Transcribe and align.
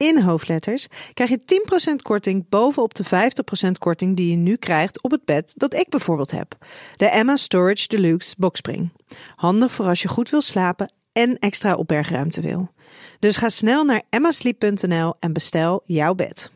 in 0.00 0.20
hoofdletters 0.20 0.86
krijg 1.14 1.30
je 1.30 1.62
10% 1.92 1.96
korting 2.02 2.48
bovenop 2.48 2.94
de 2.94 3.04
50% 3.68 3.70
korting 3.78 4.16
die 4.16 4.30
je 4.30 4.36
nu 4.36 4.56
krijgt 4.56 5.02
op 5.02 5.10
het 5.10 5.24
bed 5.24 5.52
dat 5.56 5.74
ik 5.74 5.88
bijvoorbeeld 5.88 6.30
heb. 6.30 6.56
De 6.96 7.06
Emma 7.06 7.36
Storage 7.36 7.88
Deluxe 7.88 8.34
Boxspring. 8.38 8.92
Handig 9.36 9.72
voor 9.72 9.86
als 9.86 10.02
je 10.02 10.08
goed 10.08 10.30
wil 10.30 10.40
slapen 10.40 10.92
en 11.12 11.38
extra 11.38 11.74
opbergruimte 11.74 12.40
wil. 12.40 12.70
Dus 13.18 13.36
ga 13.36 13.48
snel 13.48 13.84
naar 13.84 14.02
emmasleep.nl 14.10 15.14
en 15.18 15.32
bestel 15.32 15.82
jouw 15.84 16.14
bed. 16.14 16.50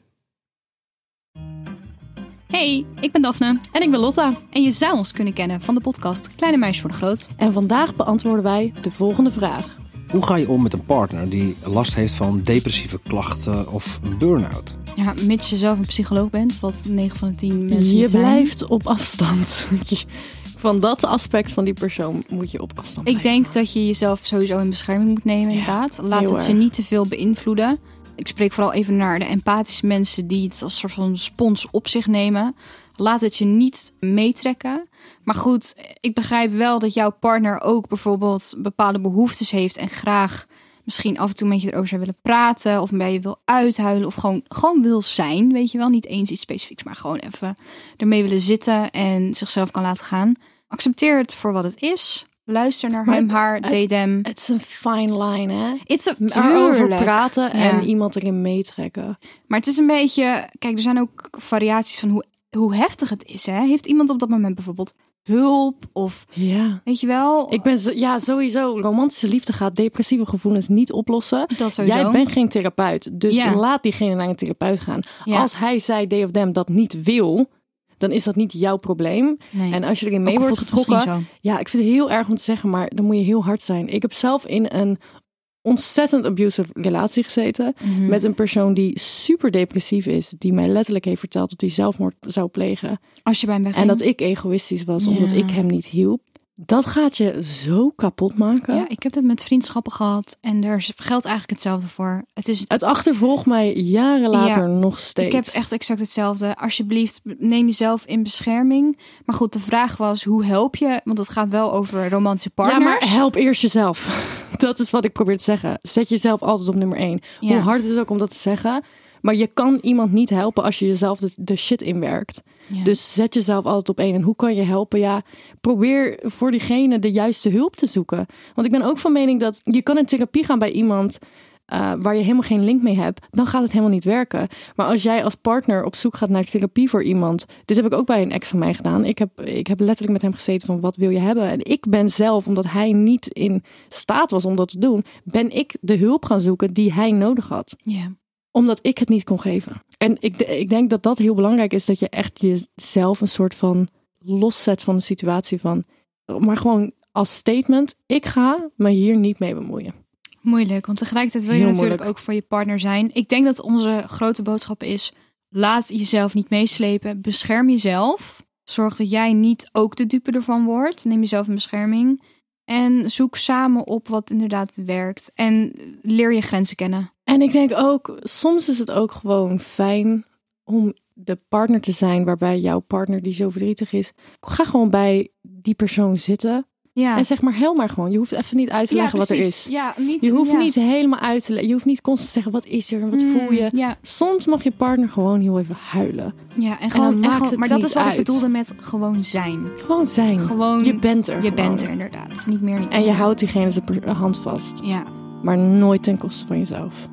Hey, 2.47 2.87
ik 3.01 3.13
ben 3.13 3.23
Daphne. 3.23 3.59
En 3.73 3.83
ik 3.83 3.91
ben 3.91 4.01
Lotta. 4.01 4.35
En 4.51 4.63
je 4.63 4.71
zou 4.71 4.97
ons 4.97 5.13
kunnen 5.13 5.33
kennen 5.33 5.61
van 5.61 5.75
de 5.75 5.81
podcast 5.81 6.35
Kleine 6.35 6.59
Meisjes 6.59 6.81
voor 6.81 6.91
de 6.91 6.97
Groot. 6.97 7.29
En 7.37 7.53
vandaag 7.53 7.95
beantwoorden 7.95 8.45
wij 8.45 8.73
de 8.81 8.91
volgende 8.91 9.31
vraag. 9.31 9.83
Hoe 10.15 10.27
ga 10.27 10.37
je 10.37 10.49
om 10.49 10.63
met 10.63 10.73
een 10.73 10.85
partner 10.85 11.29
die 11.29 11.57
last 11.65 11.95
heeft 11.95 12.15
van 12.15 12.41
depressieve 12.43 13.01
klachten 13.09 13.73
of 13.73 14.01
een 14.03 14.19
burn-out? 14.19 14.75
Ja, 14.97 15.15
mits 15.27 15.51
je 15.51 15.57
zelf 15.57 15.79
een 15.79 15.87
psycholoog 15.87 16.31
bent, 16.31 16.61
wat 16.61 16.85
9 16.89 17.19
van 17.19 17.29
de 17.29 17.35
10 17.35 17.65
mensen 17.65 17.97
Je 17.97 18.09
zijn. 18.09 18.23
blijft 18.23 18.65
op 18.67 18.87
afstand. 18.87 19.67
van 20.57 20.81
dat 20.81 21.05
aspect 21.05 21.53
van 21.53 21.65
die 21.65 21.75
persoon 21.75 22.25
moet 22.29 22.51
je 22.51 22.61
op 22.63 22.73
afstand 22.75 23.09
Ik 23.09 23.13
blijven. 23.19 23.43
denk 23.43 23.55
dat 23.55 23.73
je 23.73 23.87
jezelf 23.87 24.21
sowieso 24.23 24.59
in 24.59 24.69
bescherming 24.69 25.11
moet 25.11 25.25
nemen, 25.25 25.51
inderdaad. 25.51 26.01
Laat 26.03 26.31
het 26.31 26.45
je 26.47 26.49
erg. 26.53 26.59
niet 26.59 26.73
te 26.73 26.83
veel 26.85 27.07
beïnvloeden. 27.07 27.79
Ik 28.17 28.29
spreek 28.29 28.53
vooral 28.53 28.73
even 28.73 28.97
naar 28.97 29.19
de 29.19 29.25
empathische 29.25 29.87
mensen 29.87 30.27
die 30.27 30.49
het 30.49 30.63
als 30.63 30.79
soort 30.79 30.93
van 30.93 31.17
spons 31.17 31.69
op 31.71 31.89
zich 31.89 32.07
nemen. 32.07 32.57
Laat 32.97 33.21
het 33.21 33.37
je 33.37 33.45
niet 33.45 33.93
meetrekken. 34.01 34.89
Maar 35.25 35.35
goed, 35.35 35.77
ik 36.01 36.15
begrijp 36.15 36.53
wel 36.53 36.79
dat 36.79 36.95
jouw 36.95 37.11
partner 37.11 37.61
ook 37.61 37.89
bijvoorbeeld 37.89 38.55
bepaalde 38.59 39.01
behoeftes 39.01 39.51
heeft 39.51 39.77
en 39.77 39.89
graag 39.89 40.47
misschien 40.85 41.19
af 41.19 41.29
en 41.29 41.37
toe 41.37 41.49
met 41.49 41.63
je 41.63 41.69
erover 41.69 41.89
zou 41.89 42.01
willen 42.01 42.19
praten 42.23 42.83
of 42.83 42.91
bij 42.91 43.13
je 43.13 43.21
wil 43.21 43.41
uithuilen 43.45 44.07
of 44.07 44.15
gewoon, 44.15 44.45
gewoon 44.49 44.83
wil 44.83 45.03
zijn, 45.03 45.53
weet 45.53 45.71
je 45.71 45.79
wel. 45.79 45.89
Niet 45.89 46.07
eens 46.07 46.31
iets 46.31 46.41
specifieks, 46.41 46.83
maar 46.83 46.95
gewoon 46.95 47.19
even 47.19 47.57
ermee 47.97 48.23
willen 48.23 48.41
zitten 48.41 48.91
en 48.91 49.35
zichzelf 49.35 49.71
kan 49.71 49.83
laten 49.83 50.05
gaan. 50.05 50.35
Accepteer 50.69 51.19
het 51.19 51.35
voor 51.35 51.53
wat 51.53 51.65
het 51.65 51.83
is. 51.83 52.27
Luister 52.45 52.91
naar 52.91 53.05
Maar 53.05 53.15
hem, 53.15 53.29
haar, 53.29 53.55
het- 53.55 53.63
date 53.71 53.95
hem. 53.95 54.19
Het 54.23 54.39
is 54.39 54.49
een 54.49 54.61
fine 54.61 55.25
line, 55.25 55.53
hè? 55.53 55.73
It's 55.85 56.07
a, 56.09 56.15
tuurlijk. 56.17 57.01
praten 57.03 57.43
Ja. 57.43 57.51
en 57.53 57.85
iemand 57.85 58.17
erin 58.17 58.41
meetrekken. 58.43 59.19
Maar 59.47 59.59
het 59.59 59.69
is 59.69 59.77
een 59.77 59.87
beetje... 59.87 60.49
Kijk, 60.59 60.75
er 60.77 60.83
zijn 60.83 61.01
ook 61.01 61.29
variaties 61.31 61.99
van 61.99 62.09
hoe, 62.09 62.25
hoe 62.57 62.75
heftig 62.75 63.09
het 63.09 63.25
is. 63.25 63.47
Hè? 63.47 63.67
Heeft 63.67 63.87
iemand 63.87 64.11
op 64.11 64.19
dat 64.19 64.29
moment 64.29 64.55
bijvoorbeeld 64.55 64.95
hulp? 65.23 65.85
Of 65.93 66.25
Ja. 66.31 66.81
weet 66.85 67.01
je 67.01 67.07
wel? 67.07 67.53
Ik 67.53 67.63
ben 67.63 67.79
zo, 67.79 67.91
ja, 67.95 68.19
sowieso. 68.19 68.79
Romantische 68.81 69.29
liefde 69.29 69.53
gaat 69.53 69.77
depressieve 69.77 70.27
gevoelens 70.27 70.69
niet 70.69 70.93
oplossen. 70.93 71.47
dat 71.57 71.73
sowieso. 71.73 71.99
Jij 71.99 72.11
bent 72.11 72.33
geen 72.33 72.49
therapeut, 72.49 73.09
dus 73.13 73.37
Ja. 73.37 73.55
laat 73.55 73.83
diegene 73.83 74.15
naar 74.15 74.29
een 74.29 74.35
therapeut 74.37 74.81
gaan. 74.81 75.01
Ja. 75.25 75.41
Als 75.41 75.59
hij, 75.59 75.79
zij, 75.79 76.07
they 76.07 76.25
of 76.25 76.31
them 76.31 76.53
dat 76.53 76.69
niet 76.69 77.03
wil, 77.03 77.49
dan 78.09 78.17
is 78.17 78.25
dat 78.25 78.37
niet 78.37 78.53
jouw 78.53 78.77
probleem. 78.77 79.37
Nee. 79.51 79.73
En 79.73 79.85
als 79.85 80.01
je 80.01 80.07
erin 80.07 80.23
mee 80.23 80.39
wordt 80.39 80.59
getrokken. 80.59 81.27
Ja, 81.41 81.59
ik 81.59 81.69
vind 81.69 81.83
het 81.83 81.93
heel 81.93 82.11
erg 82.11 82.29
om 82.29 82.37
te 82.37 82.43
zeggen, 82.43 82.71
maar 82.71 82.91
dan 82.95 83.05
moet 83.05 83.17
je 83.17 83.23
heel 83.23 83.45
hard 83.45 83.63
zijn. 83.63 83.89
Ik 83.89 84.03
heb 84.03 84.13
zelf 84.13 84.47
in 84.47 84.67
een 84.69 84.99
ontzettend 85.63 86.25
abusive 86.27 86.71
relatie 86.73 87.23
gezeten. 87.23 87.75
Mhm. 87.83 88.07
Met 88.07 88.23
een 88.23 88.35
persoon 88.35 88.75
die 88.75 88.99
super 88.99 89.51
depressief 89.51 90.07
is. 90.07 90.35
Die 90.39 90.53
mij 90.53 90.69
letterlijk 90.69 91.05
heeft 91.05 91.19
verteld 91.19 91.51
dat 91.51 91.61
hij 91.61 91.71
zelfmoord 91.71 92.15
zou 92.21 92.49
plegen. 92.49 92.99
Als 93.23 93.41
je 93.41 93.47
bij 93.47 93.55
hem. 93.55 93.73
En 93.73 93.87
dat 93.87 94.01
ik 94.01 94.21
egoïstisch 94.21 94.85
was 94.85 95.07
omdat 95.07 95.33
ik 95.33 95.51
hem 95.51 95.67
niet 95.67 95.87
hielp. 95.87 96.21
Dat 96.57 96.87
gaat 96.87 97.17
je 97.17 97.45
zo 97.45 97.91
kapot 97.91 98.39
maken. 98.39 98.75
Ja, 98.77 98.89
ik 98.89 99.03
heb 99.03 99.15
het 99.15 99.25
met 99.25 99.43
vriendschappen 99.43 99.93
gehad. 99.93 100.39
En 100.41 100.61
daar 100.61 100.81
geldt 100.97 101.25
eigenlijk 101.25 101.51
hetzelfde 101.51 101.89
voor. 101.89 102.25
Het 102.35 102.49
is... 102.49 102.65
Het 102.67 102.83
achtervolgt 102.83 103.47
mij 103.47 103.75
jaren 103.75 104.31
later 104.31 104.63
Ja, 104.63 104.67
nog 104.67 104.99
steeds. 104.99 105.27
Ik 105.27 105.33
heb 105.35 105.47
echt 105.47 105.73
exact 105.73 106.01
hetzelfde. 106.01 106.57
Alsjeblieft, 106.57 107.21
neem 107.25 107.67
jezelf 107.67 108.07
in 108.07 108.23
bescherming. 108.23 108.99
Maar 109.25 109.37
goed, 109.37 109.53
de 109.53 109.61
vraag 109.61 109.97
was, 109.97 110.25
hoe 110.25 110.45
help 110.45 110.77
je? 110.77 111.01
Want 111.05 111.19
het 111.19 111.29
gaat 111.29 111.49
wel 111.49 111.73
over 111.73 112.11
romantische 112.11 112.51
partners. 112.51 112.85
Ja, 112.85 112.91
maar 112.91 113.09
help 113.09 113.35
eerst 113.35 113.63
jezelf. 113.63 114.09
Dat 114.57 114.79
is 114.79 114.91
wat 114.91 115.05
ik 115.05 115.13
probeer 115.13 115.37
te 115.37 115.45
zeggen. 115.45 115.79
Zet 115.83 116.09
jezelf 116.09 116.43
altijd 116.43 116.69
op 116.69 116.75
nummer 116.75 116.99
één. 116.99 117.21
Ja. 117.41 117.49
Hoe 117.49 117.59
hard 117.59 117.83
het 117.83 117.93
is 117.93 117.99
ook 117.99 118.11
om 118.11 118.19
dat 118.19 118.31
te 118.31 118.39
zeggen. 118.39 118.85
Maar 119.25 119.35
je 119.35 119.47
kan 119.47 119.79
iemand 119.81 120.13
niet 120.13 120.31
helpen 120.31 120.63
als 120.63 120.79
je 120.79 120.87
jezelf 120.87 121.19
de, 121.19 121.33
de 121.37 121.57
shit 121.57 121.83
inwerkt. 121.83 122.43
Ja. 122.67 122.85
Dus 122.85 123.15
zet 123.15 123.35
jezelf 123.35 123.65
altijd 123.65 123.89
op 123.89 123.99
één. 123.99 124.15
En 124.15 124.23
hoe 124.23 124.37
kan 124.37 124.55
je 124.55 124.63
helpen? 124.63 124.99
Ja, 124.99 125.23
probeer 125.61 126.19
voor 126.23 126.51
diegene 126.51 126.99
de 126.99 127.11
juiste 127.11 127.49
hulp 127.49 127.77
te 127.77 127.87
zoeken. 127.87 128.27
Want 128.55 128.67
ik 128.67 128.73
ben 128.73 128.83
ook 128.83 128.99
van 128.99 129.13
mening 129.13 129.41
dat 129.41 129.61
je 129.63 129.83
kan 129.83 129.99
in 129.99 130.07
therapie 130.07 130.45
gaan 130.45 130.59
bij 130.59 130.71
iemand 130.71 131.19
eh, 131.65 131.93
waar 131.99 132.15
je 132.15 132.21
helemaal 132.21 132.43
geen 132.43 132.65
link 132.65 132.83
mee 132.83 132.97
hebt. 132.97 133.27
Dan 133.31 133.47
gaat 133.47 133.63
het 133.63 133.71
helemaal 133.71 133.93
niet 133.93 134.05
werken. 134.05 134.49
Maar 134.77 134.87
als 134.87 135.03
jij 135.03 135.25
als 135.25 135.35
partner 135.35 135.85
op 135.85 135.97
zoek 135.97 136.17
gaat 136.17 136.29
naar 136.29 136.45
therapie 136.45 136.89
voor 136.89 137.03
iemand. 137.03 137.47
Dit 137.65 137.77
heb 137.77 137.87
ik 137.87 137.95
ook 137.95 138.07
bij 138.07 138.23
een 138.23 138.33
ex 138.33 138.49
van 138.49 138.59
mij 138.59 138.75
gedaan. 138.75 139.05
Ik 139.05 139.19
heb, 139.19 139.41
ik 139.41 139.67
heb 139.67 139.81
letterlijk 139.81 140.13
met 140.13 140.23
hem 140.23 140.33
gezeten 140.33 140.67
van 140.67 140.81
wat 140.81 140.97
wil 140.97 141.11
je 141.11 141.19
hebben? 141.19 141.49
En 141.49 141.65
ik 141.65 141.89
ben 141.89 142.09
zelf, 142.09 142.47
omdat 142.47 142.67
hij 142.67 142.93
niet 142.93 143.27
in 143.27 143.63
staat 143.89 144.31
was 144.31 144.45
om 144.45 144.57
dat 144.57 144.69
te 144.69 144.79
doen, 144.79 145.05
ben 145.25 145.51
ik 145.51 145.77
de 145.81 145.97
hulp 145.97 146.25
gaan 146.25 146.41
zoeken 146.41 146.73
die 146.73 146.93
hij 146.93 147.11
nodig 147.11 147.49
had 147.49 147.77
ja. 147.79 148.13
Omdat 148.55 148.79
ik 148.83 148.99
het 148.99 149.09
niet 149.09 149.25
kon 149.25 149.41
geven. 149.41 149.83
En 149.99 150.17
ik, 150.21 150.37
ik 150.43 150.69
denk 150.69 150.91
dat 150.91 151.03
dat 151.03 151.19
heel 151.19 151.35
belangrijk 151.35 151.73
is. 151.73 151.85
Dat 151.85 151.99
je 151.99 152.09
echt 152.09 152.41
jezelf 152.41 153.21
een 153.21 153.29
soort 153.29 153.55
van 153.55 153.89
loszet 154.19 154.83
van 154.83 154.97
de 154.97 155.03
situatie 155.03 155.61
van. 155.61 155.85
Maar 156.39 156.57
gewoon 156.57 156.93
als 157.13 157.35
statement. 157.35 157.95
Ik 158.07 158.27
ga 158.27 158.71
me 158.77 158.91
hier 158.91 159.17
niet 159.17 159.39
mee 159.39 159.55
bemoeien. 159.55 159.95
Moeilijk, 160.41 160.87
want 160.87 160.99
tegelijkertijd 160.99 161.45
wil 161.45 161.53
je 161.53 161.59
Heel 161.59 161.69
natuurlijk 161.69 161.91
moeilijk. 161.97 162.19
ook 162.19 162.25
voor 162.25 162.35
je 162.35 162.43
partner 162.43 162.81
zijn. 162.81 163.11
Ik 163.15 163.29
denk 163.29 163.45
dat 163.45 163.61
onze 163.61 164.05
grote 164.07 164.43
boodschap 164.43 164.83
is: 164.83 165.13
laat 165.49 165.89
jezelf 165.89 166.35
niet 166.35 166.51
meeslepen. 166.51 167.21
Bescherm 167.21 167.69
jezelf. 167.71 168.47
Zorg 168.65 168.97
dat 168.97 169.11
jij 169.11 169.33
niet 169.33 169.69
ook 169.73 169.97
de 169.97 170.07
dupe 170.07 170.31
ervan 170.31 170.65
wordt. 170.65 171.05
Neem 171.05 171.21
jezelf 171.21 171.49
in 171.49 171.55
bescherming. 171.55 172.23
En 172.65 173.11
zoek 173.11 173.37
samen 173.37 173.87
op 173.87 174.09
wat 174.09 174.31
inderdaad 174.31 174.77
werkt. 174.77 175.31
En 175.35 175.73
leer 176.03 176.35
je 176.35 176.41
grenzen 176.41 176.77
kennen. 176.77 177.13
En 177.35 177.43
ik 177.43 177.53
denk 177.53 177.71
ook, 177.75 178.19
soms 178.23 178.69
is 178.69 178.79
het 178.79 178.91
ook 178.91 179.13
gewoon 179.13 179.61
fijn 179.61 180.25
om 180.65 180.93
de 181.13 181.39
partner 181.49 181.81
te 181.81 181.93
zijn 181.93 182.25
waarbij 182.25 182.59
jouw 182.59 182.81
partner 182.81 183.23
die 183.23 183.33
zo 183.33 183.51
verdrietig 183.51 183.93
is, 183.93 184.13
ga 184.41 184.65
gewoon 184.65 184.89
bij 184.89 185.29
die 185.43 185.75
persoon 185.75 186.17
zitten 186.17 186.67
Ja, 186.93 187.17
en 187.19 187.25
zeg 187.25 187.41
maar 187.41 187.53
heel 187.53 187.75
maar 187.75 187.89
gewoon. 187.89 188.11
Je 188.11 188.19
hoeft 188.19 188.33
even 188.33 188.57
niet 188.57 188.71
uit 188.71 188.89
te 188.89 188.95
leggen 188.95 189.19
wat 189.19 189.29
er 189.29 189.37
is. 189.37 189.67
Ja, 189.71 189.95
niet, 189.99 190.25
Je 190.25 190.31
hoeft 190.31 190.51
ja. 190.51 190.57
niet 190.57 190.75
helemaal 190.75 191.19
uit 191.19 191.45
te 191.45 191.51
leggen. 191.51 191.69
Je 191.69 191.75
hoeft 191.75 191.87
niet 191.87 192.01
constant 192.01 192.29
te 192.29 192.35
zeggen 192.35 192.53
wat 192.53 192.67
is 192.67 192.93
er 192.93 193.03
en 193.03 193.11
wat 193.11 193.23
Mm, 193.23 193.31
voel 193.31 193.53
je. 193.53 193.71
Ja, 193.77 193.97
Soms 194.03 194.47
mag 194.47 194.63
je 194.63 194.71
partner 194.71 195.09
gewoon 195.09 195.41
heel 195.41 195.59
even 195.59 195.77
huilen. 195.91 196.35
ja 196.55 196.81
en 196.81 196.91
gewoon. 196.91 197.13
En 197.13 197.19
maakt 197.19 197.35
gewoon 197.35 197.49
het 197.49 197.59
maar 197.59 197.69
dat 197.69 197.83
is 197.83 197.95
wat 197.95 198.07
ik 198.07 198.17
bedoelde 198.17 198.49
met 198.49 198.75
gewoon 198.79 199.25
zijn. 199.25 199.67
Gewoon 199.77 200.07
zijn. 200.07 200.41
Gewoon. 200.41 200.85
je 200.85 200.99
bent 200.99 201.29
er. 201.29 201.35
Je 201.35 201.41
gewoon. 201.41 201.55
bent 201.55 201.83
er 201.83 201.91
inderdaad. 201.91 202.47
Niet 202.47 202.61
meer, 202.61 202.79
niet 202.79 202.89
En 202.89 203.05
je 203.05 203.13
houdt 203.13 203.39
diegene 203.39 203.71
zijn 203.71 204.09
hand 204.09 204.39
vast. 204.39 204.81
Ja. 204.83 205.05
Maar 205.43 205.59
nooit 205.59 206.03
ten 206.03 206.19
koste 206.19 206.47
van 206.47 206.59
jezelf. 206.59 207.13